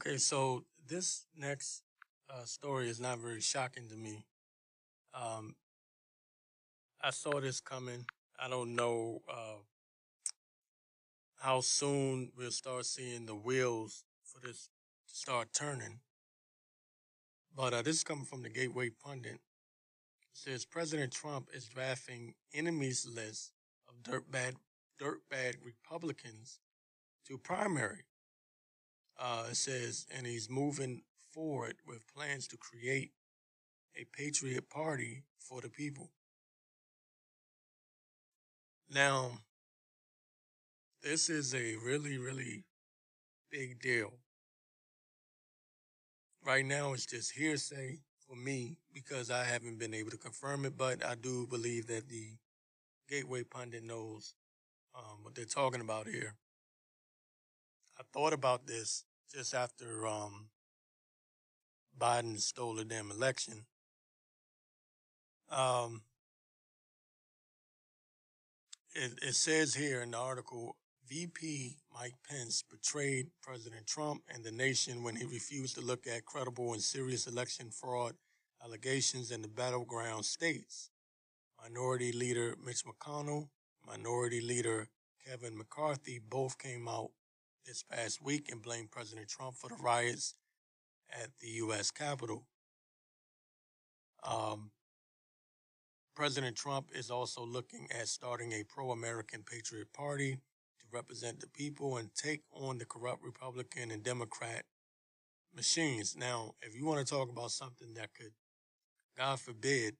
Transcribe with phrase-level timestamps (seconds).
[0.00, 1.82] Okay, so this next
[2.30, 4.24] uh, story is not very shocking to me.
[5.12, 5.56] Um,
[7.02, 8.06] I saw this coming.
[8.42, 9.60] I don't know uh,
[11.38, 14.70] how soon we'll start seeing the wheels for this
[15.04, 16.00] start turning.
[17.54, 19.34] But uh, this is coming from the Gateway Pundit.
[19.34, 19.40] It
[20.32, 23.52] says President Trump is drafting enemies list
[23.86, 24.54] of dirtbag,
[24.98, 26.58] dirtbag Republicans
[27.28, 28.04] to primary.
[29.20, 33.10] Uh, it says, and he's moving forward with plans to create
[33.94, 36.10] a patriot party for the people.
[38.88, 39.32] Now,
[41.02, 42.64] this is a really, really
[43.50, 44.14] big deal.
[46.44, 50.78] Right now, it's just hearsay for me because I haven't been able to confirm it,
[50.78, 52.32] but I do believe that the
[53.08, 54.34] Gateway Pundit knows
[54.94, 56.34] um, what they're talking about here.
[57.98, 60.46] I thought about this just after um,
[61.98, 63.66] Biden stole the damn election.
[65.50, 66.02] Um,
[68.94, 70.76] it, it says here in the article
[71.08, 76.24] VP Mike Pence betrayed President Trump and the nation when he refused to look at
[76.24, 78.14] credible and serious election fraud
[78.64, 80.90] allegations in the battleground states.
[81.60, 83.48] Minority Leader Mitch McConnell,
[83.86, 84.88] Minority Leader
[85.26, 87.10] Kevin McCarthy both came out
[87.70, 90.34] this past week and blamed President Trump for the riots
[91.12, 91.92] at the U.S.
[91.92, 92.44] Capitol.
[94.24, 94.72] Um,
[96.16, 101.46] President Trump is also looking at starting a pro American Patriot Party to represent the
[101.46, 104.64] people and take on the corrupt Republican and Democrat
[105.54, 106.16] machines.
[106.16, 108.32] Now, if you want to talk about something that could,
[109.16, 109.94] God forbid,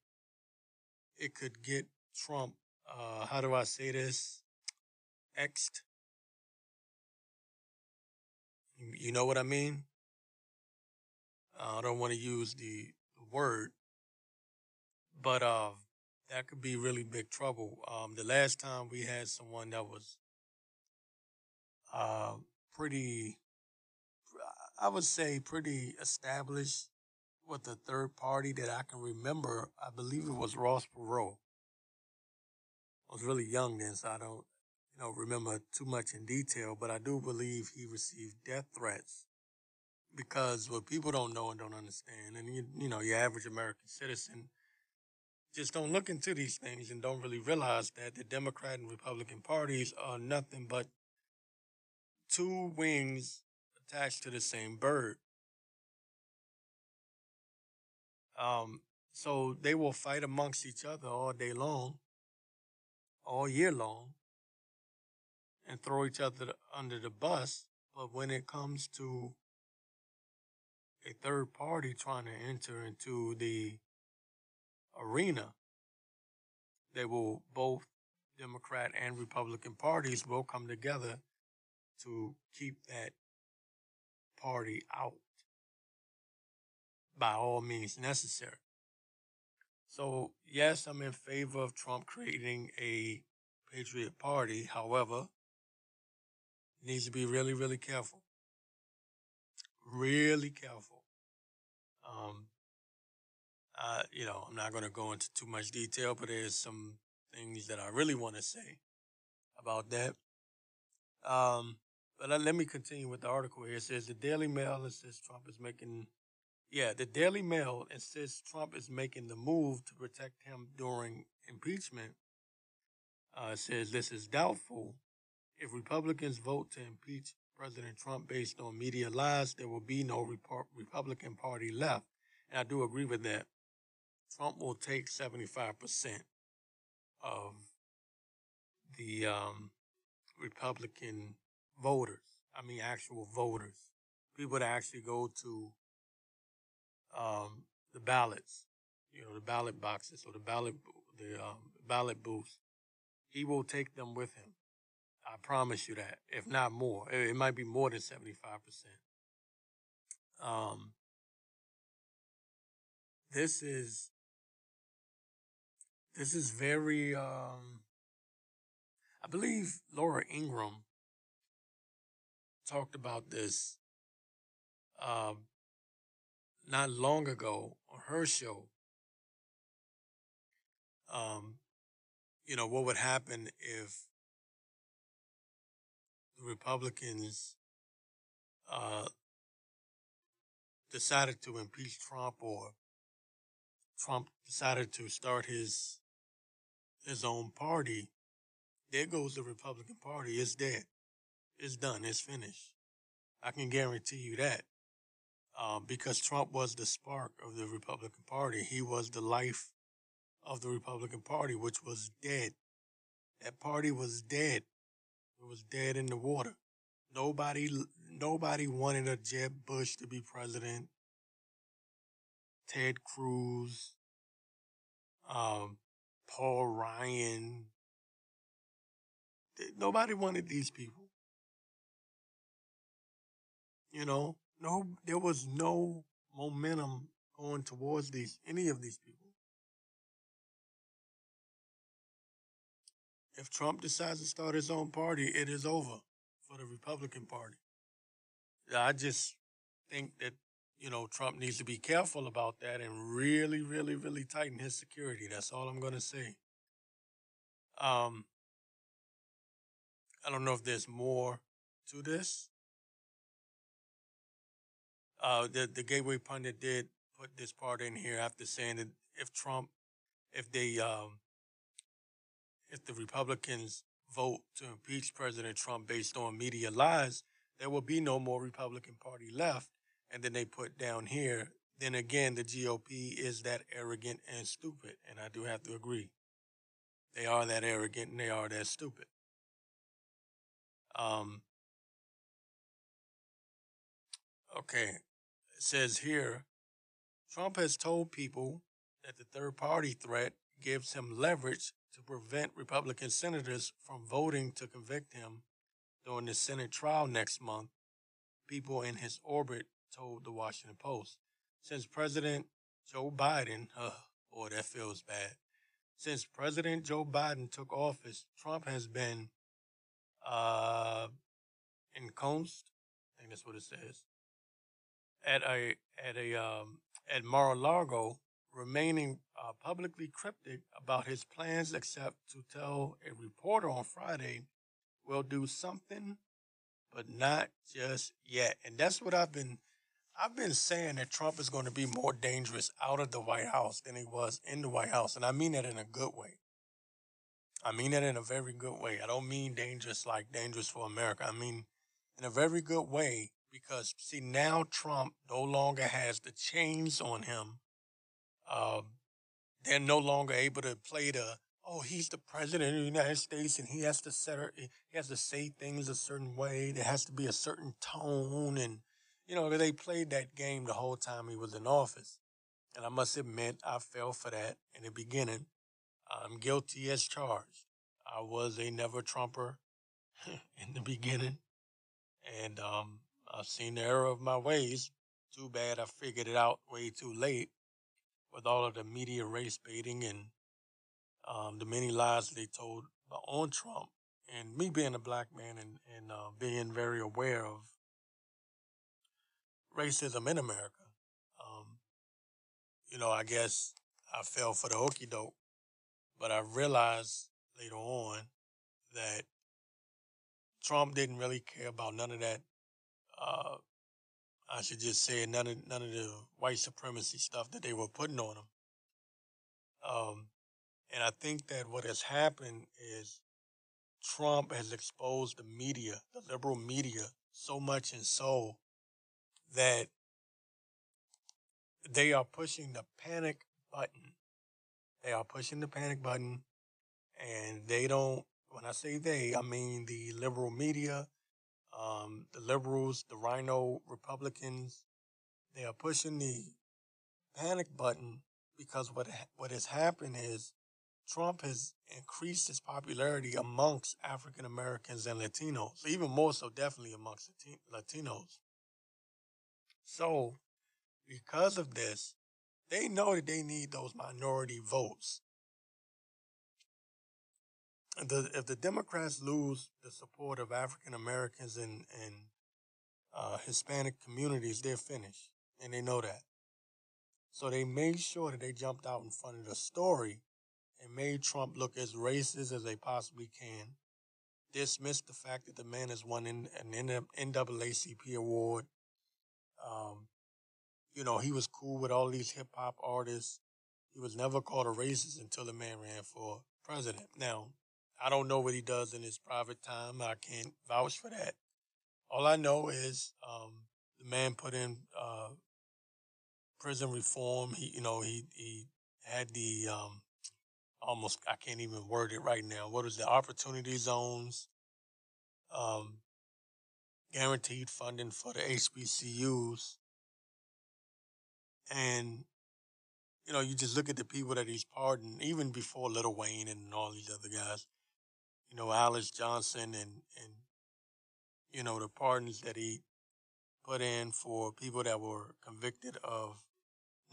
[1.19, 2.55] it could get Trump,
[2.93, 4.43] uh, how do I say this?
[5.41, 5.83] Xed.
[8.81, 9.85] You know what I mean?
[11.59, 12.87] I don't want to use the
[13.31, 13.73] word,
[15.21, 15.71] but uh,
[16.31, 17.81] that could be really big trouble.
[17.87, 20.17] Um, the last time we had someone that was
[21.93, 22.35] uh,
[22.75, 23.39] pretty,
[24.81, 26.89] I would say, pretty established
[27.47, 29.69] with a third party that I can remember.
[29.79, 31.37] I believe it was Ross Perot.
[33.11, 34.45] I was really young then, so I don't,
[35.01, 36.77] know, remember too much in detail.
[36.79, 39.25] But I do believe he received death threats
[40.15, 43.87] because what people don't know and don't understand, and you, you know, your average American
[43.87, 44.49] citizen
[45.55, 49.41] just don't look into these things and don't really realize that the Democrat and Republican
[49.41, 50.87] parties are nothing but
[52.29, 53.43] two wings
[53.85, 55.17] attached to the same bird.
[58.39, 58.81] Um,
[59.13, 61.99] so they will fight amongst each other all day long,
[63.25, 64.15] all year long,
[65.71, 67.67] and throw each other under the bus.
[67.95, 69.35] But when it comes to
[71.09, 73.79] a third party trying to enter into the
[75.01, 75.55] arena,
[76.95, 77.87] they will both
[78.39, 81.17] Democrat and Republican parties will come together
[82.03, 83.11] to keep that
[84.41, 85.15] party out
[87.17, 88.57] by all means necessary.
[89.87, 93.21] So, yes, I'm in favor of Trump creating a
[93.71, 94.65] Patriot Party.
[94.73, 95.27] However,
[96.83, 98.23] needs to be really, really careful.
[99.93, 101.03] Really careful.
[102.09, 102.47] Um,
[103.79, 106.95] uh, you know, I'm not going to go into too much detail, but there's some
[107.35, 108.79] things that I really want to say
[109.59, 110.15] about that.
[111.27, 111.77] Um,
[112.19, 113.77] but let me continue with the article here.
[113.77, 116.07] It says the Daily Mail insists Trump is making,
[116.71, 122.13] yeah, the Daily Mail insists Trump is making the move to protect him during impeachment.
[123.35, 124.95] Uh, says this is doubtful.
[125.61, 130.27] If Republicans vote to impeach President Trump based on media lies, there will be no
[130.75, 132.07] Republican Party left.
[132.51, 133.45] And I do agree with that.
[134.35, 135.75] Trump will take 75%
[137.23, 137.53] of
[138.97, 139.71] the um,
[140.41, 141.35] Republican
[141.83, 142.39] voters.
[142.57, 143.75] I mean, actual voters.
[144.35, 145.73] People that actually go to
[147.19, 148.65] um, the ballots,
[149.13, 150.77] you know, the ballot boxes or the ballot,
[151.19, 152.57] the um, ballot booths.
[153.29, 154.55] He will take them with him.
[155.33, 157.09] I promise you that, if not more.
[157.13, 158.25] It might be more than 75%.
[160.43, 160.93] Um,
[163.31, 164.11] this is
[166.17, 167.81] this is very, um,
[169.25, 170.83] I believe Laura Ingraham
[172.69, 173.77] talked about this
[175.01, 175.45] um,
[176.69, 178.67] not long ago on her show.
[181.13, 181.57] Um,
[182.47, 184.07] you know, what would happen if
[186.45, 187.57] Republicans
[188.71, 189.07] uh,
[190.91, 192.73] decided to impeach Trump or
[193.99, 195.99] Trump decided to start his
[197.07, 198.09] his own party,
[198.93, 200.33] there goes the Republican Party.
[200.33, 200.85] It's dead.
[201.59, 202.05] It's done.
[202.05, 202.73] It's finished.
[203.43, 204.63] I can guarantee you that.
[205.61, 208.63] Um, because Trump was the spark of the Republican Party.
[208.63, 209.71] He was the life
[210.47, 212.53] of the Republican Party, which was dead.
[213.43, 214.63] That party was dead.
[215.41, 216.55] It was dead in the water.
[217.15, 217.71] Nobody,
[218.09, 220.89] nobody wanted a Jeb Bush to be president.
[222.69, 223.95] Ted Cruz,
[225.29, 225.79] um,
[226.29, 227.65] Paul Ryan.
[229.77, 231.05] Nobody wanted these people.
[233.93, 236.05] You know, no, there was no
[236.37, 239.20] momentum going towards these any of these people.
[243.41, 245.97] If Trump decides to start his own party, it is over
[246.43, 247.57] for the Republican Party.
[248.77, 249.35] I just
[249.91, 250.35] think that
[250.79, 254.75] you know Trump needs to be careful about that and really, really, really tighten his
[254.75, 255.27] security.
[255.31, 256.37] That's all I'm going to say.
[257.81, 258.27] Um,
[260.27, 261.41] I don't know if there's more
[261.93, 262.51] to this.
[265.23, 269.33] Uh, the the Gateway pundit did put this part in here after saying that if
[269.33, 269.71] Trump,
[270.31, 271.20] if they, um,
[272.71, 273.83] if the Republicans
[274.15, 277.23] vote to impeach President Trump based on media lies,
[277.59, 279.69] there will be no more Republican Party left.
[280.11, 284.95] And then they put down here, then again, the GOP is that arrogant and stupid.
[285.09, 286.11] And I do have to agree.
[287.15, 289.07] They are that arrogant and they are that stupid.
[290.97, 291.43] Um,
[294.57, 294.99] okay
[295.57, 296.45] it says here
[297.31, 298.63] Trump has told people
[299.05, 304.67] that the third party threat gives him leverage to prevent Republican senators from voting to
[304.67, 305.43] convict him
[306.05, 307.71] during the Senate trial next month,
[308.49, 311.19] people in his orbit told the Washington Post.
[311.63, 312.47] Since President
[312.91, 313.91] Joe Biden, uh,
[314.33, 315.35] boy, that feels bad.
[315.97, 319.29] Since President Joe Biden took office, Trump has been
[320.27, 321.09] uh,
[321.95, 322.71] encompassed.
[323.19, 324.05] I think that's what it says
[325.25, 328.19] at a at a um, at Mar-a-Lago,
[328.55, 334.43] remaining uh, publicly cryptic about his plans, except to tell a reporter on Friday,
[335.05, 336.19] "We'll do something,
[336.93, 339.59] but not just yet." And that's what I've been
[340.23, 343.49] I've been saying that Trump is going to be more dangerous out of the White
[343.49, 346.11] House than he was in the White House, and I mean that in a good
[346.15, 346.39] way.
[347.65, 349.01] I mean that in a very good way.
[349.03, 351.27] I don't mean dangerous like dangerous for America.
[351.27, 351.65] I mean
[352.19, 357.23] in a very good way because see now Trump no longer has the chains on
[357.23, 357.61] him.
[358.51, 358.87] Um,
[359.65, 361.37] they're no longer able to play the
[361.69, 364.69] oh he's the president of the United States and he has to set her, he
[364.95, 366.73] has to say things a certain way.
[366.73, 368.79] There has to be a certain tone and
[369.27, 372.19] you know they played that game the whole time he was in office.
[372.77, 375.47] And I must admit I fell for that in the beginning.
[376.11, 377.67] I'm guilty as charged.
[378.07, 379.59] I was a never Trumper
[380.27, 381.39] in the beginning.
[382.43, 383.01] And um,
[383.33, 384.91] I've seen the error of my ways.
[385.37, 387.51] Too bad I figured it out way too late
[388.33, 390.27] with all of the media race baiting and
[391.29, 392.85] um, the many lies they told
[393.29, 393.89] on Trump.
[394.39, 397.61] And me being a black man and, and uh, being very aware of
[399.77, 400.87] racism in America,
[401.41, 401.79] um,
[402.91, 403.75] you know, I guess
[404.15, 405.35] I fell for the okey doke.
[406.19, 408.19] But I realized later on
[408.95, 409.23] that
[410.63, 412.41] Trump didn't really care about none of that
[413.21, 413.57] uh,
[414.51, 417.89] I should just say none of none of the white supremacy stuff that they were
[417.89, 418.45] putting on them.
[419.89, 420.27] Um,
[420.93, 422.67] and I think that what has happened
[423.01, 423.21] is
[424.03, 428.57] Trump has exposed the media, the liberal media, so much and so
[429.55, 429.89] that
[431.91, 434.13] they are pushing the panic button.
[435.03, 436.43] They are pushing the panic button,
[437.19, 438.25] and they don't.
[438.51, 441.09] When I say they, I mean the liberal media,
[441.81, 444.85] um, the liberals, the RINO Republicans,
[445.55, 446.45] they are pushing the
[447.37, 448.21] panic button
[448.59, 450.53] because what what has happened is
[451.09, 457.31] Trump has increased his popularity amongst African Americans and Latinos, even more so, definitely amongst
[457.73, 458.39] Latinos.
[459.85, 460.39] So,
[461.09, 462.15] because of this,
[462.71, 465.23] they know that they need those minority votes
[468.09, 472.15] the if the Democrats lose the support of African Americans and and
[473.15, 475.31] uh, Hispanic communities, they're finished,
[475.63, 476.23] and they know that.
[477.33, 480.21] So they made sure that they jumped out in front of the story
[480.83, 483.77] and made Trump look as racist as they possibly can.
[484.53, 488.67] Dismissed the fact that the man has won an NAACP award.
[489.65, 490.09] Um,
[490.95, 493.39] you know, he was cool with all these hip hop artists.
[493.95, 497.07] He was never called a racist until the man ran for president.
[497.17, 497.49] Now,
[498.03, 500.01] I don't know what he does in his private time.
[500.01, 501.35] I can't vouch for that.
[502.11, 503.53] All I know is um,
[503.99, 505.29] the man put in uh,
[506.59, 507.53] prison reform.
[507.55, 508.67] He, you know, he he
[509.05, 510.01] had the um,
[510.83, 512.69] almost I can't even word it right now.
[512.69, 514.49] What is the opportunity zones?
[515.57, 515.99] Um,
[517.13, 519.77] guaranteed funding for the HBCUs,
[521.71, 522.25] and
[523.27, 526.49] you know, you just look at the people that he's pardoned, even before Lil Wayne
[526.49, 527.67] and all these other guys.
[528.51, 530.33] You know, Alice Johnson and and
[531.53, 532.81] you know the pardons that he
[533.65, 536.37] put in for people that were convicted of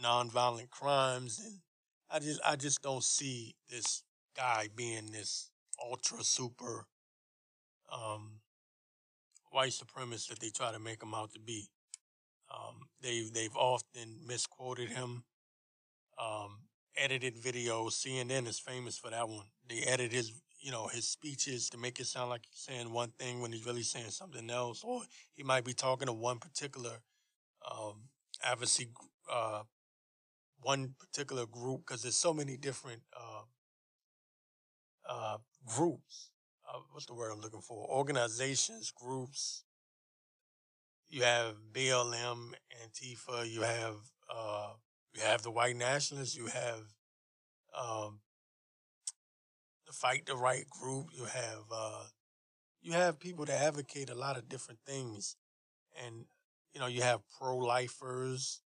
[0.02, 1.60] nonviolent crimes and
[2.10, 4.04] I just I just don't see this
[4.36, 5.52] guy being this
[5.84, 6.88] ultra super
[7.92, 8.40] um,
[9.52, 11.68] white supremacist that they try to make him out to be.
[12.54, 15.24] Um, they they've often misquoted him.
[16.20, 16.60] Um,
[16.96, 17.92] edited videos.
[17.94, 19.46] CNN is famous for that one.
[19.68, 20.32] They edit his
[20.68, 23.66] you know his speeches to make it sound like he's saying one thing when he's
[23.66, 25.02] really saying something else, or
[25.34, 26.92] he might be talking to one particular
[27.72, 28.10] um,
[28.44, 28.90] advocacy
[29.32, 29.62] uh,
[30.62, 33.44] one particular group because there's so many different uh,
[35.10, 36.32] uh, groups.
[36.68, 37.88] Uh, what's the word I'm looking for?
[37.90, 39.64] Organizations, groups.
[41.08, 42.52] You have BLM,
[42.84, 43.50] Antifa.
[43.50, 43.96] You have
[44.30, 44.72] uh,
[45.16, 46.36] you have the white nationalists.
[46.36, 46.82] You have
[47.74, 48.20] um,
[49.94, 51.08] Fight the Right group.
[51.14, 52.04] You have uh,
[52.82, 55.36] you have people that advocate a lot of different things,
[56.06, 56.26] and
[56.74, 58.62] you know you have pro lifers.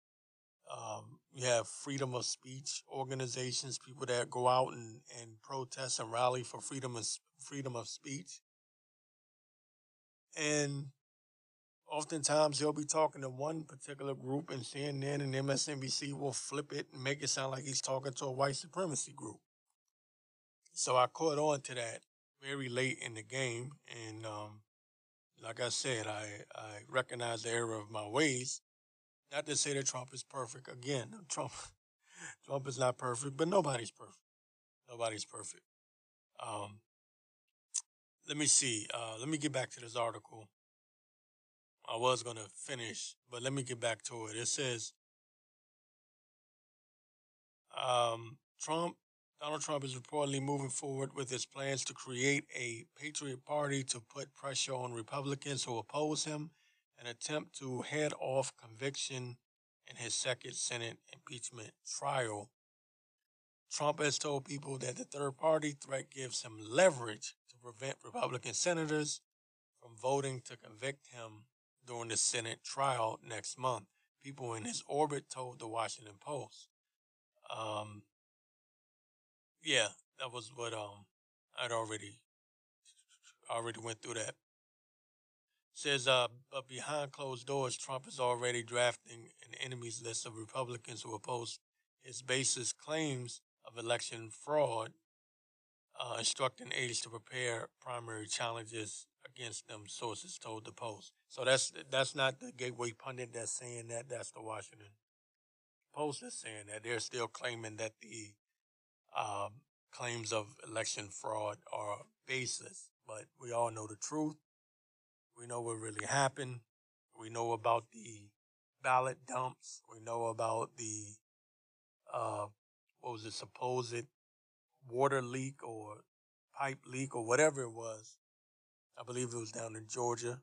[0.71, 6.13] Um, you have freedom of speech organizations, people that go out and, and protest and
[6.13, 7.07] rally for freedom of
[7.41, 8.41] freedom of speech.
[10.37, 10.87] And
[11.91, 16.87] oftentimes he'll be talking to one particular group, and CNN and MSNBC will flip it
[16.93, 19.39] and make it sound like he's talking to a white supremacy group.
[20.81, 22.01] So I caught on to that
[22.43, 23.73] very late in the game,
[24.09, 24.63] and um,
[25.45, 26.25] like I said, I
[26.57, 28.63] I recognize the error of my ways,
[29.31, 30.73] not to say that Trump is perfect.
[30.73, 31.53] Again, Trump
[32.47, 34.25] Trump is not perfect, but nobody's perfect.
[34.89, 35.65] Nobody's perfect.
[36.43, 36.81] Um,
[38.27, 38.87] let me see.
[38.95, 40.49] Uh, let me get back to this article.
[41.87, 44.37] I was going to finish, but let me get back to it.
[44.37, 44.95] It says
[47.77, 48.97] um, Trump,
[49.41, 53.99] Donald Trump is reportedly moving forward with his plans to create a Patriot Party to
[53.99, 56.51] put pressure on Republicans who oppose him
[57.01, 59.39] an attempt to head off conviction
[59.89, 62.51] in his second Senate impeachment trial.
[63.73, 68.53] Trump has told people that the third party threat gives him leverage to prevent Republican
[68.53, 69.23] senators
[69.81, 71.45] from voting to convict him
[71.87, 73.87] during the Senate trial next month.
[74.23, 76.69] People in his orbit told the Washington Post.
[77.57, 78.03] Um,
[79.63, 79.89] yeah,
[80.19, 81.07] that was what um
[81.59, 82.19] I'd already
[83.51, 84.35] already went through that
[85.81, 91.03] says, uh, but behind closed doors, Trump is already drafting an enemies list of Republicans
[91.03, 91.59] who oppose
[92.03, 94.93] his basis claims of election fraud,
[95.99, 99.85] uh, instructing aides to prepare primary challenges against them.
[99.87, 101.13] Sources told the Post.
[101.29, 104.09] So that's that's not the Gateway pundit that's saying that.
[104.09, 104.89] That's the Washington
[105.95, 106.83] Post that's saying that.
[106.83, 108.33] They're still claiming that the
[109.17, 109.53] um,
[109.93, 114.37] claims of election fraud are baseless, but we all know the truth.
[115.37, 116.61] We know what really happened.
[117.19, 118.29] We know about the
[118.83, 119.83] ballot dumps.
[119.93, 121.05] We know about the,
[122.13, 122.47] uh,
[123.01, 124.05] what was it, supposed
[124.89, 125.99] water leak or
[126.55, 128.17] pipe leak or whatever it was.
[128.99, 130.41] I believe it was down in Georgia.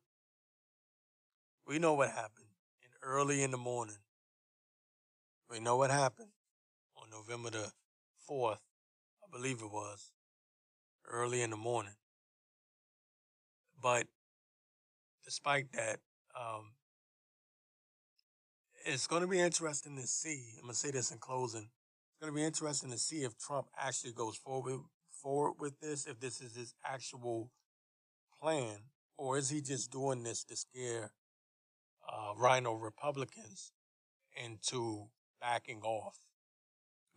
[1.68, 2.48] We know what happened
[2.84, 3.98] and early in the morning.
[5.50, 6.32] We know what happened
[6.96, 7.72] on November the
[8.30, 8.60] 4th,
[9.24, 10.12] I believe it was,
[11.08, 11.96] early in the morning.
[13.82, 14.08] But
[15.24, 16.00] despite that,
[16.36, 16.72] um,
[18.86, 20.54] it's going to be interesting to see.
[20.58, 21.70] I'm going to say this in closing.
[21.70, 24.80] It's going to be interesting to see if Trump actually goes forward
[25.22, 27.52] forward with this, if this is his actual
[28.40, 28.78] plan,
[29.18, 31.12] or is he just doing this to scare
[32.08, 33.72] uh, RINO Republicans
[34.36, 35.08] into
[35.42, 36.20] backing off?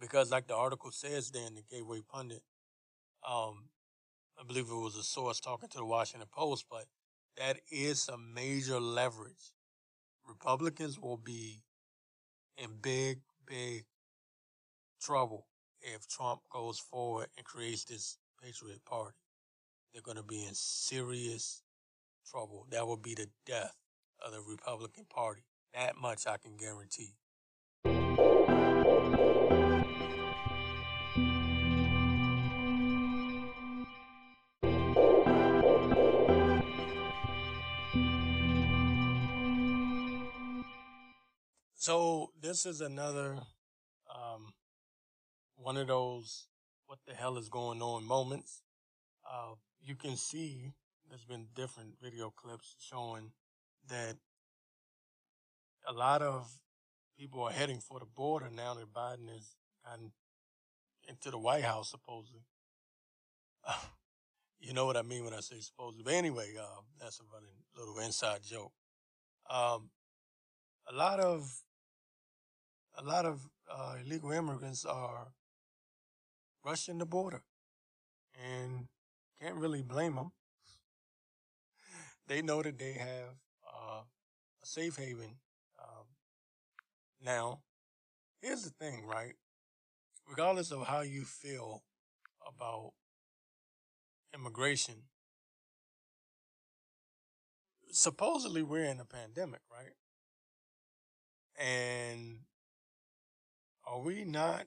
[0.00, 2.42] Because, like the article says there in the Gateway Pundit,
[3.28, 3.64] um,
[4.38, 6.86] I believe it was a source talking to the Washington Post, but
[7.36, 9.52] that is a major leverage.
[10.26, 11.62] Republicans will be
[12.56, 13.84] in big, big
[15.02, 15.46] trouble
[15.82, 19.16] if Trump goes forward and creates this Patriot Party.
[19.92, 21.62] They're going to be in serious
[22.30, 22.66] trouble.
[22.70, 23.74] That will be the death
[24.24, 25.42] of the Republican Party.
[25.74, 27.14] That much I can guarantee.
[41.80, 43.38] So this is another
[44.14, 44.52] um,
[45.56, 46.46] one of those
[46.84, 48.60] what the hell is going on moments.
[49.26, 50.74] Uh, you can see
[51.08, 53.32] there's been different video clips showing
[53.88, 54.16] that
[55.88, 56.52] a lot of
[57.18, 60.12] people are heading for the border now that Biden has gotten
[61.08, 62.42] into the White House, supposedly.
[64.62, 66.04] You know what I mean when I say supposedly.
[66.04, 68.72] But anyway, uh, that's a running little inside joke.
[69.48, 69.88] Um,
[70.86, 71.50] a lot of
[72.96, 75.28] a lot of uh, illegal immigrants are
[76.64, 77.42] rushing the border,
[78.34, 78.88] and
[79.40, 80.32] can't really blame them.
[82.26, 83.34] They know that they have
[83.66, 84.02] uh,
[84.62, 85.36] a safe haven
[85.78, 86.06] um,
[87.22, 87.60] now.
[88.40, 89.34] Here's the thing, right?
[90.28, 91.82] Regardless of how you feel
[92.46, 92.92] about
[94.34, 94.94] immigration,
[97.90, 99.94] supposedly we're in a pandemic, right?
[101.58, 102.38] And
[103.90, 104.66] are we not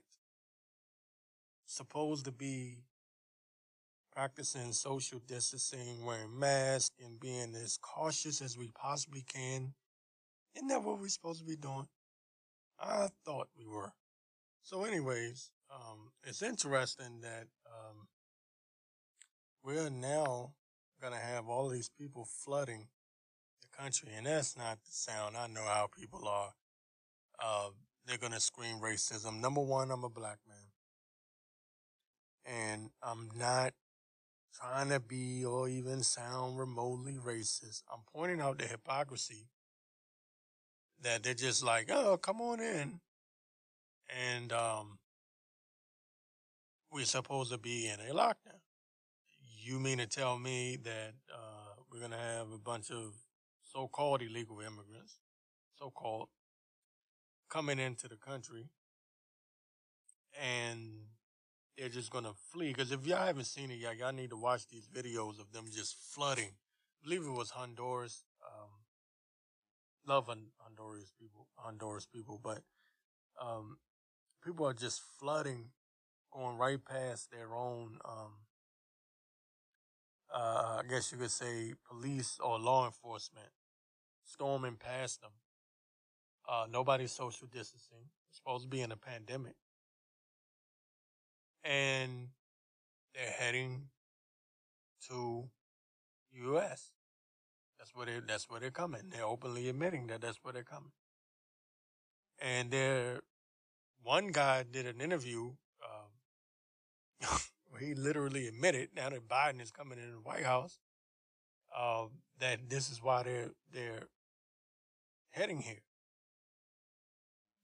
[1.65, 2.80] supposed to be
[4.12, 9.74] practicing social distancing, wearing masks, and being as cautious as we possibly can?
[10.56, 11.88] Isn't that what we're supposed to be doing?
[12.80, 13.94] I thought we were.
[14.62, 18.08] So, anyways, um, it's interesting that um,
[19.63, 20.53] we're now
[21.01, 22.88] going to have all these people flooding
[23.62, 25.38] the country, and that's not the sound.
[25.38, 26.53] I know how people are.
[27.42, 27.70] Uh,
[28.05, 29.39] they're going to scream racism.
[29.39, 30.57] Number one, I'm a black man.
[32.45, 33.74] And I'm not
[34.53, 37.83] trying to be or even sound remotely racist.
[37.91, 39.48] I'm pointing out the hypocrisy
[41.01, 43.00] that they're just like, oh, come on in.
[44.31, 45.00] And um,
[46.92, 48.59] we're supposed to be in a lockdown.
[49.63, 53.13] You mean to tell me that uh, we're going to have a bunch of
[53.63, 55.18] so called illegal immigrants,
[55.79, 56.27] so called,
[57.53, 58.66] coming into the country
[60.42, 60.89] and
[61.77, 62.70] they're just gonna flee.
[62.70, 65.66] Because if y'all haven't seen it yet, y'all need to watch these videos of them
[65.72, 66.50] just flooding.
[66.50, 68.24] I believe it was Honduras.
[68.44, 68.70] Um,
[70.07, 72.61] love Honduras people, Honduras people, but
[73.39, 73.77] um,
[74.44, 75.66] people are just flooding,
[76.31, 78.00] going right past their own.
[78.03, 78.33] Um,
[80.33, 83.50] uh, I guess you could say police or law enforcement,
[84.24, 85.31] storming past them.
[86.48, 88.10] Uh, nobody's social distancing.
[88.29, 89.56] It's supposed to be in a pandemic.
[91.64, 92.29] And
[93.14, 93.90] they're heading
[95.10, 95.46] to
[96.34, 96.92] U.S.
[97.77, 99.01] That's where they that's where they're coming.
[99.10, 100.92] They're openly admitting that that's where they're coming.
[102.42, 103.22] And they're
[104.03, 105.51] one guy did an interview
[105.84, 107.29] um,
[107.79, 110.79] he literally admitted now that Biden is coming in the White House
[111.75, 112.06] uh,
[112.40, 114.08] that this is why they're they're
[115.32, 115.82] heading here.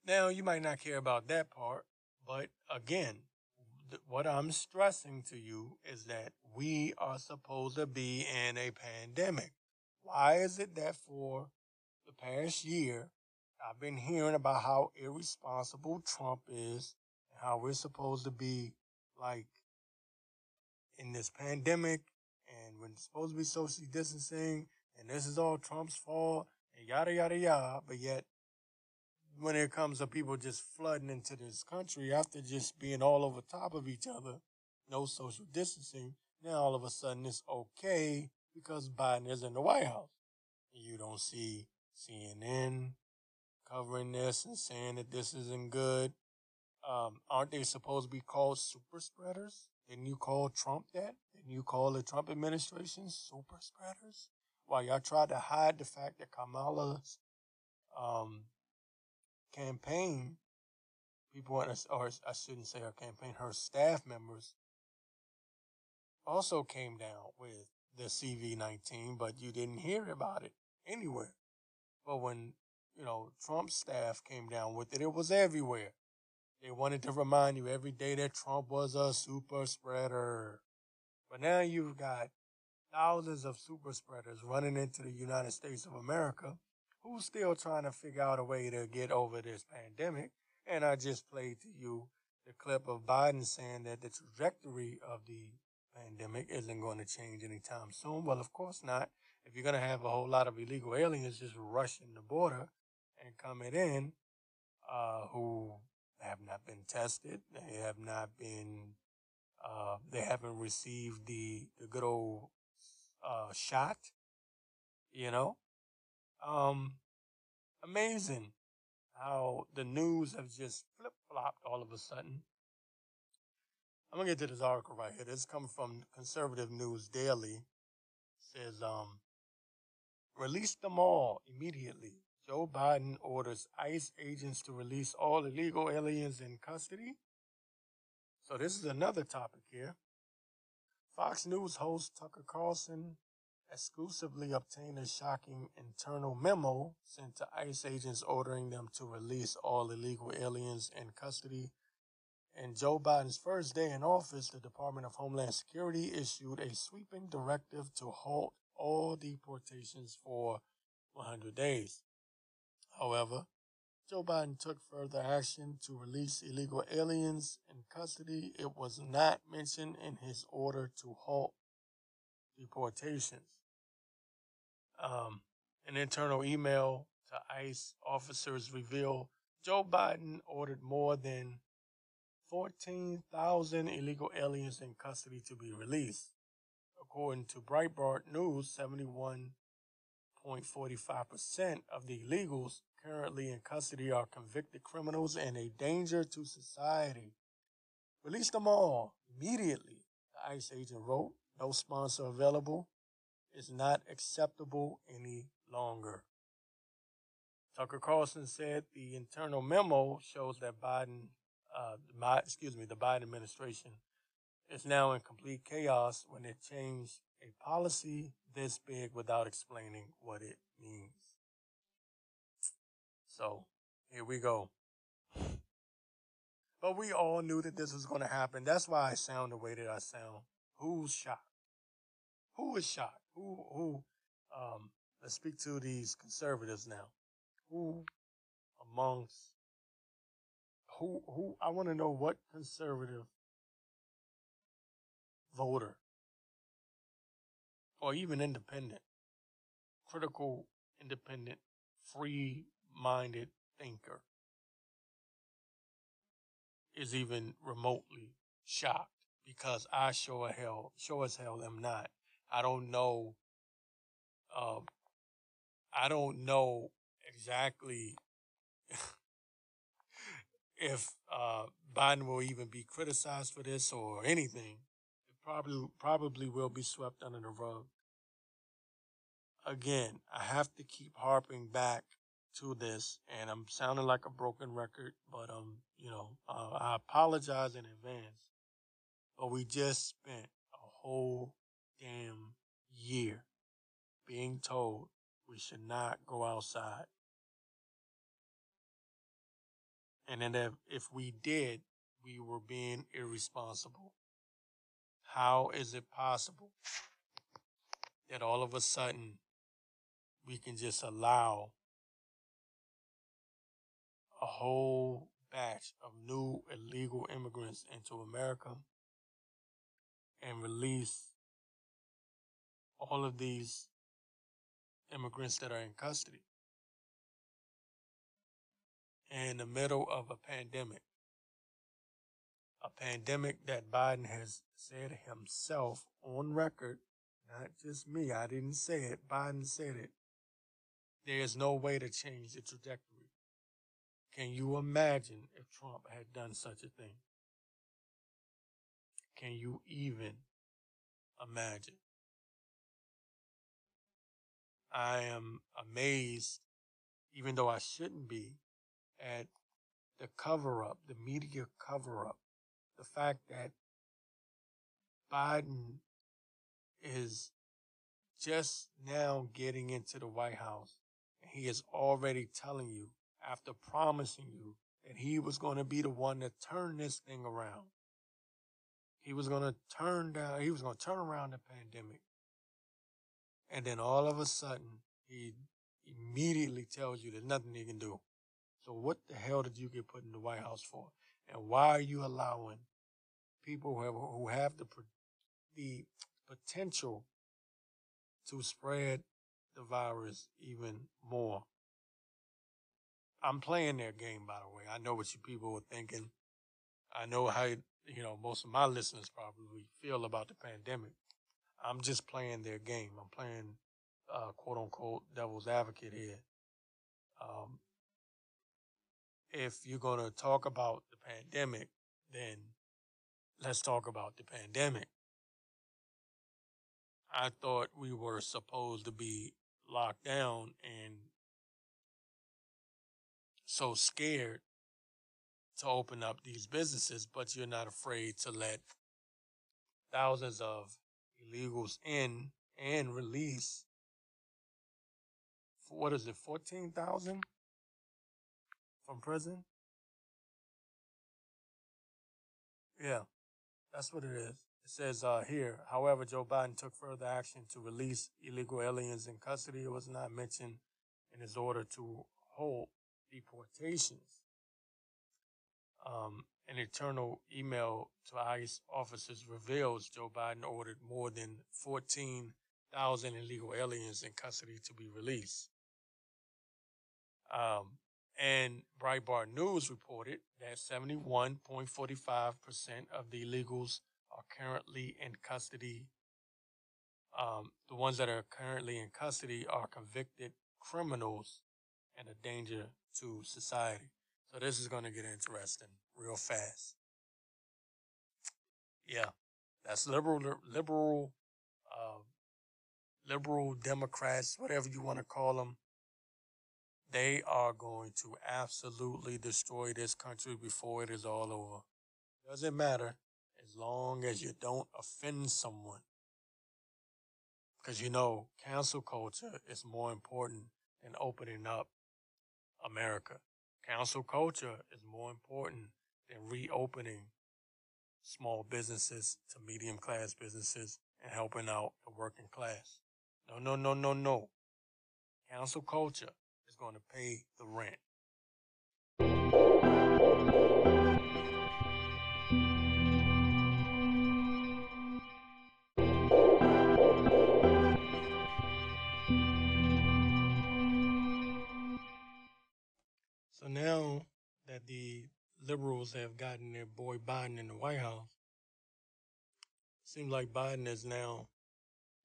[0.10, 1.86] Now, you might not care about that part,
[2.26, 3.20] but again,
[3.92, 8.72] th- what I'm stressing to you is that we are supposed to be in a
[8.72, 9.52] pandemic.
[10.02, 11.50] Why is it that for
[12.08, 13.12] the past year,
[13.64, 16.96] I've been hearing about how irresponsible Trump is
[17.32, 18.74] and how we're supposed to be
[19.22, 19.46] like
[20.98, 22.02] in this pandemic
[22.66, 24.66] and we're supposed to be socially distancing
[25.00, 28.24] and this is all Trump's fault and yada yada yada, but yet
[29.40, 33.42] when it comes to people just flooding into this country after just being all over
[33.42, 34.36] top of each other,
[34.90, 39.62] no social distancing, now all of a sudden it's okay because Biden is in the
[39.62, 40.10] White House.
[40.74, 42.92] You don't see CNN
[43.70, 46.14] covering this and saying that this isn't good.
[46.88, 49.70] Um, aren't they supposed to be called super spreaders?
[49.90, 51.16] Didn't you call Trump that?
[51.34, 54.30] Didn't you call the Trump administration super spreaders?
[54.66, 57.18] While y'all tried to hide the fact that Kamala's
[58.00, 58.44] um,
[59.52, 60.38] campaign,
[61.34, 64.54] people, or I shouldn't say her campaign, her staff members
[66.26, 67.66] also came down with
[67.98, 70.54] the CV19, but you didn't hear about it
[70.88, 71.34] anywhere.
[72.06, 72.54] But when,
[72.96, 75.94] you know, Trump's staff came down with it, it was everywhere.
[76.62, 80.60] They wanted to remind you every day that Trump was a super spreader.
[81.30, 82.30] But now you've got
[82.94, 86.58] thousands of super spreaders running into the United States of America
[87.10, 90.32] who's still trying to figure out a way to get over this pandemic.
[90.68, 92.08] And I just played to you
[92.46, 95.50] the clip of Biden saying that the trajectory of the
[95.96, 98.26] pandemic isn't going to change anytime soon.
[98.26, 99.10] Well, of course not.
[99.46, 102.68] If you're going to have a whole lot of illegal aliens just rushing the border
[103.26, 104.14] and coming in,
[104.92, 105.72] uh, who
[106.20, 107.42] have not been tested.
[107.54, 108.96] They have not been.
[109.64, 112.50] Uh, they haven't received the the good old
[113.28, 113.98] uh, shot.
[115.12, 115.58] You know,
[116.46, 116.94] um,
[117.84, 118.52] amazing
[119.14, 122.42] how the news has just flip flopped all of a sudden.
[124.12, 125.26] I'm gonna get to this article right here.
[125.26, 127.56] This comes from Conservative News Daily.
[127.56, 127.64] It
[128.40, 129.20] says, um,
[130.38, 132.24] release them all immediately.
[132.48, 137.14] Joe Biden orders ICE agents to release all illegal aliens in custody.
[138.48, 139.96] So this is another topic here.
[141.16, 143.18] Fox News host Tucker Carlson
[143.72, 149.92] exclusively obtained a shocking internal memo sent to ICE agents ordering them to release all
[149.92, 151.72] illegal aliens in custody.
[152.62, 157.28] In Joe Biden's first day in office, the Department of Homeland Security issued a sweeping
[157.30, 160.60] directive to halt all deportations for
[161.14, 162.02] 100 days.
[163.00, 163.46] However,
[164.10, 168.54] Joe Biden took further action to release illegal aliens in custody.
[168.58, 171.54] It was not mentioned in his order to halt
[172.58, 173.59] deportations.
[175.02, 175.42] Um,
[175.88, 179.30] an internal email to ICE officers reveal
[179.64, 181.60] Joe Biden ordered more than
[182.50, 186.34] 14,000 illegal aliens in custody to be released.
[187.02, 195.56] According to Breitbart News, 71.45% of the illegals currently in custody are convicted criminals and
[195.58, 197.36] a danger to society.
[198.24, 201.34] Release them all immediately, the ICE agent wrote.
[201.60, 202.88] No sponsor available
[203.54, 206.24] is not acceptable any longer.
[207.78, 211.28] Tucker Carlson said the internal memo shows that Biden,
[211.76, 213.92] uh, my, excuse me, the Biden administration
[214.70, 220.42] is now in complete chaos when it changed a policy this big without explaining what
[220.42, 221.12] it means.
[223.28, 223.64] So
[224.12, 224.70] here we go.
[226.82, 228.64] But we all knew that this was going to happen.
[228.64, 230.44] That's why I sound the way that I sound.
[230.78, 231.44] Who's shocked?
[232.56, 233.22] Who is shocked?
[233.40, 234.04] Who, who,
[234.54, 234.90] um,
[235.24, 237.08] let's speak to these conservatives now.
[237.70, 238.04] Who
[238.82, 239.54] amongst,
[241.00, 243.24] who, who, I want to know what conservative
[245.56, 245.96] voter
[248.02, 249.02] or even independent,
[250.06, 250.66] critical,
[251.02, 251.60] independent,
[252.04, 253.50] free minded
[253.80, 254.22] thinker
[256.96, 259.12] is even remotely shocked
[259.46, 262.10] because I sure hell, sure as hell am not.
[262.52, 263.36] I don't know.
[264.56, 264.86] Um,
[265.94, 266.92] I don't know
[267.28, 268.16] exactly
[270.78, 274.78] if uh, Biden will even be criticized for this or anything.
[275.30, 277.86] It probably probably will be swept under the rug.
[279.66, 282.04] Again, I have to keep harping back
[282.56, 286.96] to this, and I'm sounding like a broken record, but um, you know, uh, I
[286.96, 288.36] apologize in advance.
[289.38, 291.54] But we just spent a whole
[292.00, 292.54] damn
[292.96, 293.46] year
[294.26, 295.10] being told
[295.48, 297.06] we should not go outside.
[300.28, 301.82] And then if, if we did,
[302.24, 304.14] we were being irresponsible.
[305.24, 306.72] How is it possible
[308.30, 309.40] that all of a sudden
[310.46, 311.72] we can just allow
[314.42, 318.70] a whole batch of new illegal immigrants into America
[320.42, 321.29] and release
[323.00, 323.88] all of these
[325.14, 326.42] immigrants that are in custody
[329.32, 331.02] in the middle of a pandemic.
[332.82, 337.00] A pandemic that Biden has said himself on record,
[337.50, 340.12] not just me, I didn't say it, Biden said it.
[341.26, 343.30] There is no way to change the trajectory.
[344.36, 347.12] Can you imagine if Trump had done such a thing?
[349.36, 350.34] Can you even
[351.42, 351.99] imagine?
[354.92, 356.60] I am amazed,
[357.34, 358.56] even though I shouldn't be,
[359.20, 359.48] at
[360.20, 362.38] the cover up, the media cover up,
[362.98, 363.72] the fact that
[365.32, 366.00] Biden
[367.02, 367.52] is
[368.42, 370.96] just now getting into the White House.
[371.42, 373.08] And he is already telling you,
[373.50, 374.76] after promising you,
[375.06, 377.88] that he was going to be the one to turn this thing around.
[379.22, 382.22] He was going to turn down, he was going to turn around the pandemic.
[383.72, 385.54] And then all of a sudden, he
[386.06, 388.20] immediately tells you there's nothing he can do.
[388.86, 391.10] So what the hell did you get put in the White House for?
[391.50, 392.78] And why are you allowing
[393.66, 394.86] people who have, who have the,
[395.76, 396.06] the
[396.50, 397.26] potential
[398.50, 399.22] to spread
[399.76, 401.64] the virus even more?
[403.42, 404.84] I'm playing their game, by the way.
[404.92, 406.32] I know what you people are thinking.
[407.14, 411.14] I know how you know most of my listeners probably feel about the pandemic.
[411.84, 413.12] I'm just playing their game.
[413.20, 413.76] I'm playing
[414.34, 416.40] uh, quote unquote devil's advocate here.
[417.42, 417.80] Um,
[419.52, 421.88] if you're going to talk about the pandemic,
[422.32, 422.58] then
[423.64, 425.08] let's talk about the pandemic.
[427.32, 429.54] I thought we were supposed to be
[429.90, 431.16] locked down and
[433.66, 434.62] so scared
[435.78, 438.80] to open up these businesses, but you're not afraid to let
[440.12, 440.98] thousands of
[441.44, 443.86] illegals in and release.
[445.90, 447.42] What is it, 14,000
[449.06, 449.64] from prison?
[453.04, 453.22] Yeah,
[453.94, 454.50] that's what it is.
[454.50, 459.38] It says uh, here, however, Joe Biden took further action to release illegal aliens in
[459.38, 459.84] custody.
[459.84, 460.76] It was not mentioned
[461.34, 462.90] in his order to hold
[463.32, 464.44] deportations.
[466.06, 473.74] Um, an internal email to ICE officers reveals Joe Biden ordered more than 14,000 illegal
[473.78, 475.70] aliens in custody to be released.
[477.54, 477.98] Um,
[478.38, 481.88] and Breitbart News reported that 71.45%
[483.12, 484.02] of the illegals
[484.32, 486.06] are currently in custody.
[487.38, 491.62] Um, the ones that are currently in custody are convicted criminals
[492.18, 494.12] and a danger to society.
[494.54, 496.96] So this is going to get interesting real fast.
[499.08, 499.30] Yeah,
[499.86, 501.34] that's liberal, liberal,
[501.92, 502.20] uh,
[503.26, 505.78] liberal Democrats, whatever you want to call them.
[507.12, 511.82] They are going to absolutely destroy this country before it is all over.
[512.48, 513.18] Doesn't matter
[513.64, 516.02] as long as you don't offend someone.
[517.80, 520.66] Because you know, cancel culture is more important
[521.04, 521.88] than opening up
[522.86, 523.38] America.
[523.88, 525.88] Cancel culture is more important
[526.30, 527.24] than reopening
[528.22, 533.00] small businesses to medium class businesses and helping out the working class.
[533.50, 534.50] No, no, no, no, no.
[535.52, 536.30] Cancel culture
[536.68, 537.96] is going to pay the rent.
[553.52, 554.22] So now
[554.68, 555.24] that the
[555.68, 558.30] liberals have gotten their boy Biden in the White House,
[560.06, 561.48] seems like Biden is now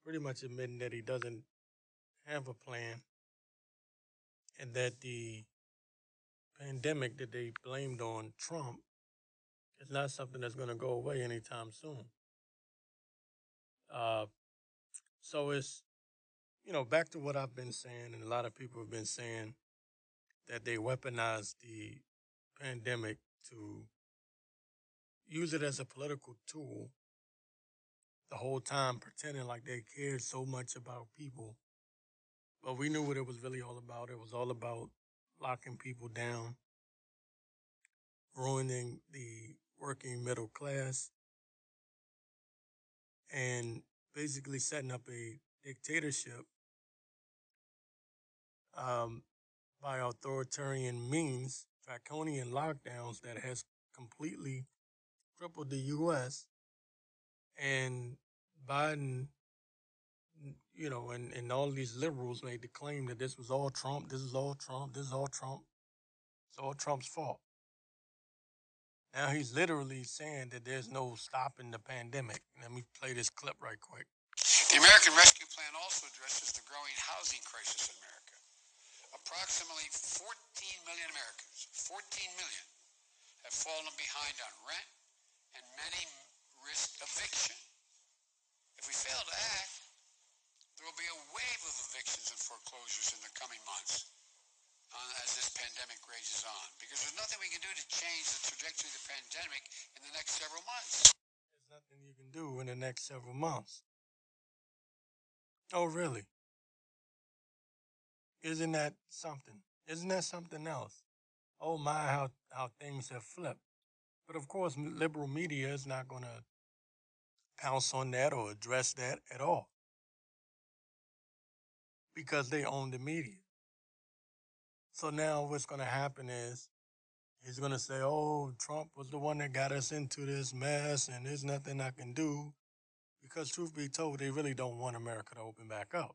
[0.02, 1.42] pretty much admitting that he doesn't
[2.26, 3.02] have a plan
[4.58, 5.44] and that the
[6.60, 8.78] pandemic that they blamed on Trump
[9.80, 12.04] is not something that's going to go away anytime soon.
[13.92, 14.26] Uh,
[15.20, 15.82] so it's,
[16.64, 19.04] you know, back to what I've been saying, and a lot of people have been
[19.04, 19.54] saying
[20.48, 21.98] that they weaponized the
[22.60, 23.18] pandemic
[23.50, 23.84] to
[25.26, 26.90] use it as a political tool
[28.30, 31.56] the whole time, pretending like they cared so much about people.
[32.62, 34.10] But we knew what it was really all about.
[34.10, 34.88] It was all about
[35.40, 36.56] locking people down,
[38.34, 41.10] ruining the working middle class,
[43.32, 43.82] and
[44.14, 46.46] basically setting up a dictatorship
[48.76, 49.22] um,
[49.82, 54.66] by authoritarian means, draconian lockdowns that has completely
[55.38, 56.46] crippled the U.S.
[57.56, 58.16] And
[58.68, 59.28] Biden,
[60.74, 64.08] you know, and, and all these liberals made the claim that this was all Trump,
[64.08, 65.62] this is all Trump, this is all Trump.
[66.54, 67.40] It's all Trump's fault.
[69.12, 72.42] Now he's literally saying that there's no stopping the pandemic.
[72.62, 74.06] Let me play this clip right quick.
[74.70, 78.23] The American Rescue Plan also addresses the growing housing crisis in America.
[79.24, 81.96] Approximately 14 million Americans, 14
[82.36, 82.66] million,
[83.48, 84.90] have fallen behind on rent,
[85.56, 86.04] and many
[86.60, 87.56] risk eviction.
[88.76, 89.80] If we fail to act,
[90.76, 94.12] there will be a wave of evictions and foreclosures in the coming months
[94.92, 96.68] uh, as this pandemic rages on.
[96.76, 99.64] Because there's nothing we can do to change the trajectory of the pandemic
[99.96, 101.08] in the next several months.
[101.08, 103.80] There's nothing you can do in the next several months.
[105.72, 106.28] Oh, really?
[108.44, 109.54] Isn't that something?
[109.88, 111.02] Isn't that something else?
[111.60, 113.60] Oh my, how, how things have flipped.
[114.26, 116.44] But of course, liberal media is not going to
[117.58, 119.70] pounce on that or address that at all
[122.14, 123.38] because they own the media.
[124.92, 126.68] So now what's going to happen is
[127.42, 131.08] he's going to say, oh, Trump was the one that got us into this mess
[131.08, 132.52] and there's nothing I can do.
[133.22, 136.14] Because truth be told, they really don't want America to open back up.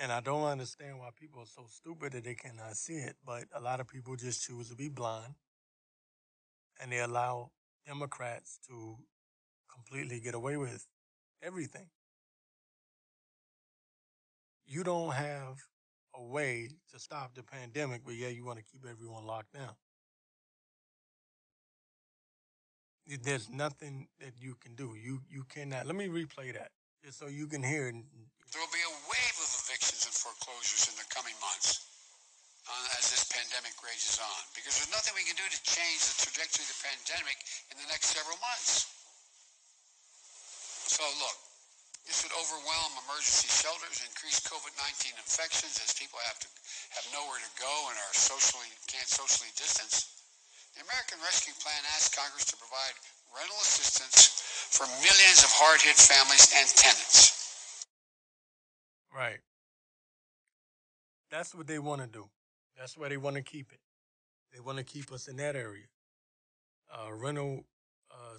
[0.00, 3.44] And I don't understand why people are so stupid that they cannot see it, but
[3.54, 5.34] a lot of people just choose to be blind
[6.80, 7.50] and they allow
[7.86, 8.96] Democrats to
[9.72, 10.86] completely get away with
[11.42, 11.88] everything.
[14.66, 15.58] You don't have
[16.14, 19.74] a way to stop the pandemic, but yeah, you want to keep everyone locked down.
[23.22, 24.94] There's nothing that you can do.
[24.94, 25.86] You you cannot.
[25.86, 26.70] Let me replay that
[27.04, 27.90] just so you can hear.
[27.90, 28.94] There will be a
[30.50, 31.86] foreclosures in the coming months
[32.66, 36.26] uh, as this pandemic rages on because there's nothing we can do to change the
[36.26, 37.38] trajectory of the pandemic
[37.70, 38.90] in the next several months.
[40.90, 41.38] So, look,
[42.02, 46.50] this would overwhelm emergency shelters, increase COVID-19 infections as people have to
[46.98, 50.18] have nowhere to go and are socially can't socially distance.
[50.74, 52.98] The American Rescue Plan asks Congress to provide
[53.30, 54.34] rental assistance
[54.74, 57.38] for millions of hard-hit families and tenants.
[59.14, 59.38] Right.
[61.30, 62.28] That's what they want to do.
[62.76, 63.80] That's where they want to keep it.
[64.52, 65.86] They want to keep us in that area.
[66.92, 67.64] Uh, rental
[68.10, 68.36] uh.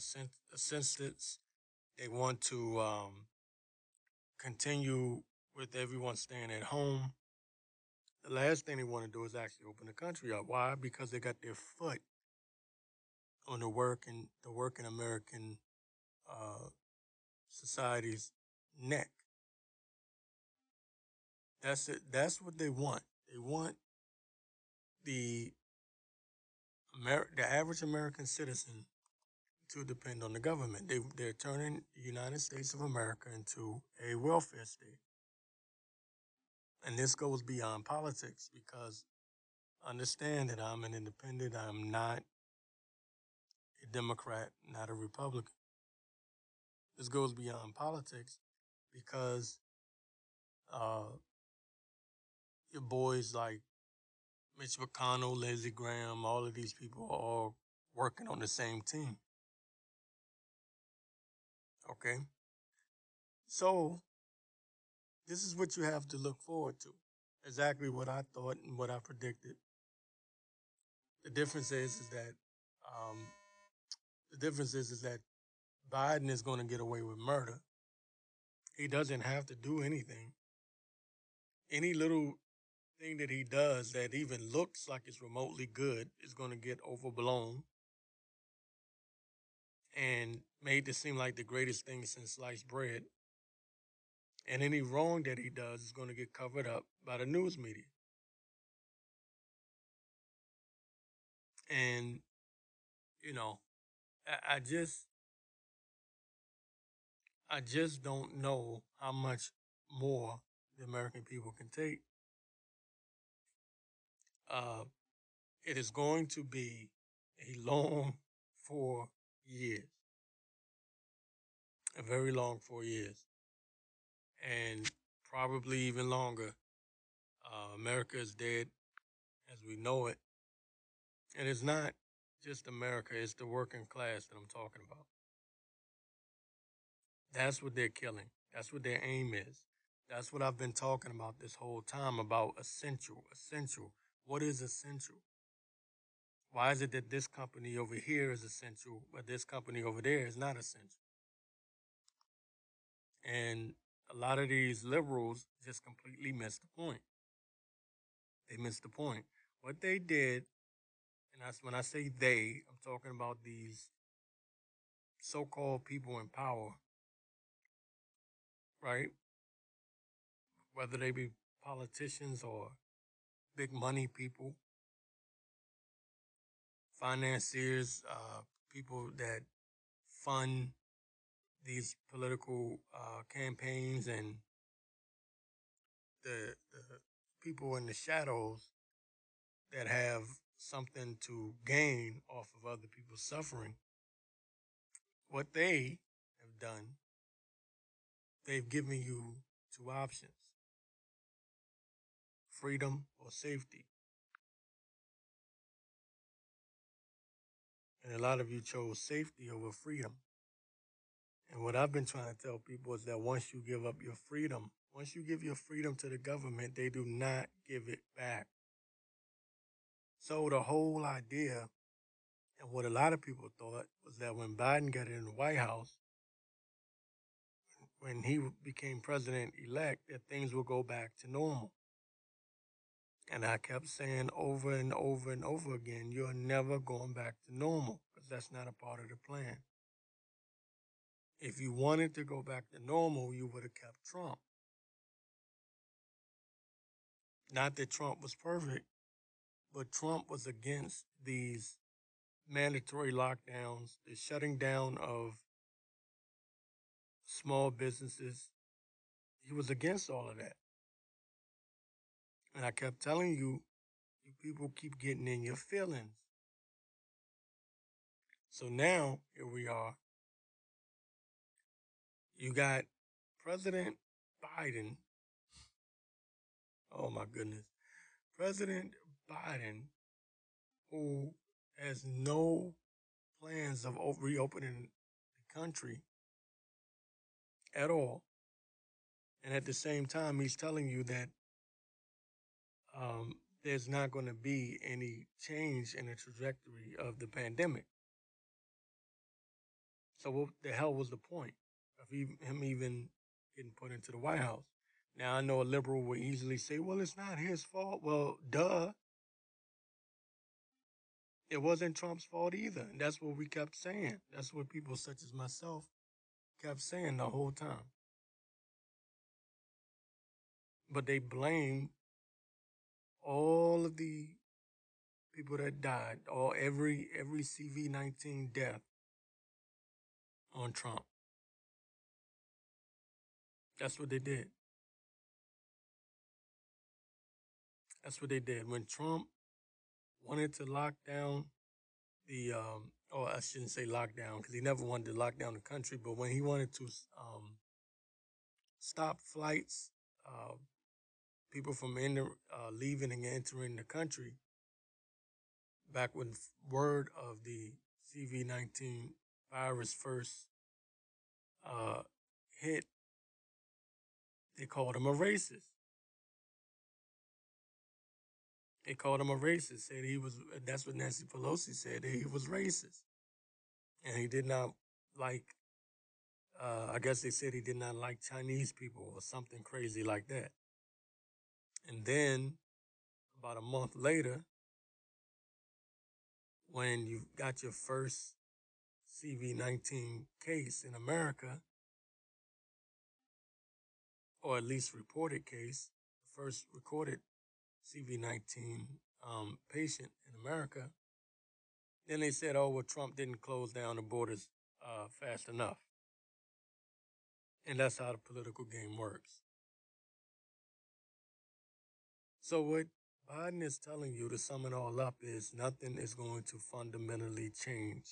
[1.98, 3.12] They want to um,
[4.40, 5.22] continue
[5.56, 7.14] with everyone staying at home.
[8.24, 10.44] The last thing they want to do is actually open the country up.
[10.48, 10.76] Why?
[10.80, 12.00] Because they got their foot
[13.48, 15.58] on the working the working American
[16.30, 16.70] uh,
[17.50, 18.32] society's
[18.80, 19.10] neck.
[21.62, 22.02] That's it.
[22.12, 23.04] That's what they want.
[23.32, 23.76] They want
[25.04, 25.52] the
[27.00, 28.86] Amer- the average American citizen
[29.70, 30.88] to depend on the government.
[30.88, 35.00] They they're turning the United States of America into a welfare state.
[36.86, 39.06] And this goes beyond politics because
[39.88, 41.56] understand that I'm an independent.
[41.56, 42.24] I'm not
[43.84, 45.54] a Democrat, not a Republican.
[46.98, 48.40] This goes beyond politics
[48.94, 49.60] because
[50.74, 51.04] uh,
[52.72, 53.62] your boys like
[54.58, 57.56] Mitch McConnell, Lindsey Graham, all of these people are all
[57.96, 59.18] working on the same team.
[61.90, 62.18] Okay?
[63.48, 64.02] So,
[65.28, 66.90] this is what you have to look forward to.
[67.46, 69.56] Exactly what I thought and what I predicted.
[71.24, 72.34] The difference is, is that
[72.88, 73.20] um,
[74.32, 75.20] the difference is, is that
[75.92, 77.60] Biden is going to get away with murder.
[78.78, 80.34] He doesn't have to do anything.
[81.72, 82.36] Any little
[83.02, 86.80] thing that he does that even looks like it's remotely good is going to get
[86.88, 87.64] overblown
[89.98, 93.04] and made to seem like the greatest thing since sliced bread.
[94.48, 97.58] And any wrong that he does is going to get covered up by the news
[97.58, 97.86] media.
[101.70, 102.20] And,
[103.24, 103.60] you know,
[104.28, 105.06] I, I just,
[107.50, 109.52] I just don't know how much
[109.92, 110.40] more
[110.78, 112.02] the American people can take.
[114.52, 114.84] Uh,
[115.66, 116.90] it is going to be
[117.42, 118.16] a long
[118.58, 119.10] four
[119.46, 119.90] years,
[121.98, 123.26] a very long four years,
[124.44, 124.90] and
[125.30, 126.54] probably even longer.
[127.46, 128.68] Uh, America is dead
[129.52, 130.18] as we know it,
[131.38, 131.94] and it's not
[132.44, 135.06] just America; it's the working class that I'm talking about.
[137.34, 138.30] That's what they're killing.
[138.54, 139.64] That's what their aim is.
[140.10, 143.94] That's what I've been talking about this whole time about essential, essential.
[144.26, 145.16] What is essential?
[146.52, 150.28] Why is it that this company over here is essential, but this company over there
[150.28, 151.00] is not essential?
[153.24, 153.74] And
[154.14, 157.02] a lot of these liberals just completely missed the point.
[158.50, 159.26] They missed the point.
[159.62, 160.44] What they did,
[161.34, 163.90] and that's when I say they, I'm talking about these
[165.22, 166.72] so called people in power,
[168.82, 169.10] right?
[170.74, 171.30] Whether they be
[171.64, 172.72] politicians or
[173.62, 174.56] big money people,
[177.00, 178.42] financiers, uh,
[178.74, 179.42] people that
[180.10, 180.70] fund
[181.64, 184.34] these political uh, campaigns, and
[186.24, 186.98] the, the
[187.40, 188.72] people in the shadows
[189.72, 190.24] that have
[190.58, 193.76] something to gain off of other people's suffering.
[195.30, 196.00] What they
[196.40, 196.96] have done,
[198.48, 199.36] they've given you
[199.78, 200.41] two options
[202.62, 203.86] freedom or safety.
[208.06, 210.14] And a lot of you chose safety over freedom.
[211.52, 214.16] And what I've been trying to tell people is that once you give up your
[214.30, 218.48] freedom, once you give your freedom to the government, they do not give it back.
[220.20, 221.68] So the whole idea,
[222.62, 225.58] and what a lot of people thought, was that when Biden got in the White
[225.58, 225.98] House,
[228.00, 231.72] when he became president elect, that things will go back to normal.
[233.34, 237.58] And I kept saying over and over and over again, you're never going back to
[237.58, 239.56] normal because that's not a part of the plan.
[241.40, 244.38] If you wanted to go back to normal, you would have kept Trump.
[247.54, 248.86] Not that Trump was perfect,
[249.74, 251.78] but Trump was against these
[252.50, 255.36] mandatory lockdowns, the shutting down of
[257.26, 258.52] small businesses.
[259.42, 260.54] He was against all of that.
[262.56, 263.62] And I kept telling you,
[264.26, 266.12] you people keep getting in your feelings.
[268.50, 269.96] So now, here we are.
[272.38, 272.84] You got
[273.44, 273.96] President
[274.44, 274.98] Biden.
[276.92, 277.64] Oh my goodness.
[278.38, 278.92] President
[279.30, 279.84] Biden,
[280.92, 281.34] who
[281.78, 282.74] has no
[283.42, 284.90] plans of reopening
[285.38, 286.02] the country
[287.76, 288.24] at all.
[289.44, 291.30] And at the same time, he's telling you that
[292.98, 293.34] um,
[293.64, 297.86] there's not going to be any change in the trajectory of the pandemic.
[300.18, 301.54] So what the hell was the point
[302.00, 303.10] of him even
[303.56, 304.66] getting put into the White House?
[305.18, 308.94] Now I know a liberal will easily say, "Well, it's not his fault." Well, duh.
[311.50, 314.22] It wasn't Trump's fault either, and that's what we kept saying.
[314.34, 315.86] That's what people such as myself
[316.64, 317.92] kept saying the whole time.
[320.90, 321.90] But they blame
[323.24, 324.30] all of the
[325.34, 328.82] people that died, all every every CV nineteen death
[330.54, 331.02] on Trump.
[333.80, 334.48] That's what they did.
[338.04, 338.68] That's what they did.
[338.70, 339.28] When Trump
[340.24, 341.46] wanted to lock down
[342.28, 345.60] the um, or I shouldn't say lockdown because he never wanted to lock down the
[345.60, 346.86] country, but when he wanted to
[347.20, 347.56] um,
[348.80, 349.92] stop flights,
[350.26, 350.54] uh,
[351.52, 354.34] people from enter, uh, leaving and entering the country,
[355.94, 356.34] back when
[356.70, 357.74] word of the
[358.16, 359.10] CV-19
[359.52, 360.48] virus first
[361.66, 362.02] uh,
[362.60, 362.86] hit,
[364.58, 365.68] they called him a racist.
[368.86, 369.82] They called him a racist.
[369.82, 370.40] Said he was.
[370.66, 372.04] That's what Nancy Pelosi said.
[372.04, 373.02] He was racist,
[374.04, 374.72] and he did not
[375.18, 375.44] like.
[376.60, 380.28] Uh, I guess they said he did not like Chinese people or something crazy like
[380.28, 380.52] that.
[381.88, 382.54] And then,
[383.38, 384.42] about a month later,
[386.70, 388.36] when you got your first
[389.12, 391.62] CV19 case in America,
[394.42, 395.90] or at least reported case,
[396.24, 397.20] the first recorded
[397.86, 398.88] CV19
[399.24, 400.90] um, patient in America.
[402.08, 404.48] Then they said, oh, well, Trump didn't close down the borders
[404.84, 405.78] uh, fast enough.
[407.66, 409.44] And that's how the political game works.
[412.52, 412.88] So, what
[413.30, 417.50] Biden is telling you to sum it all up is nothing is going to fundamentally
[417.50, 418.04] change.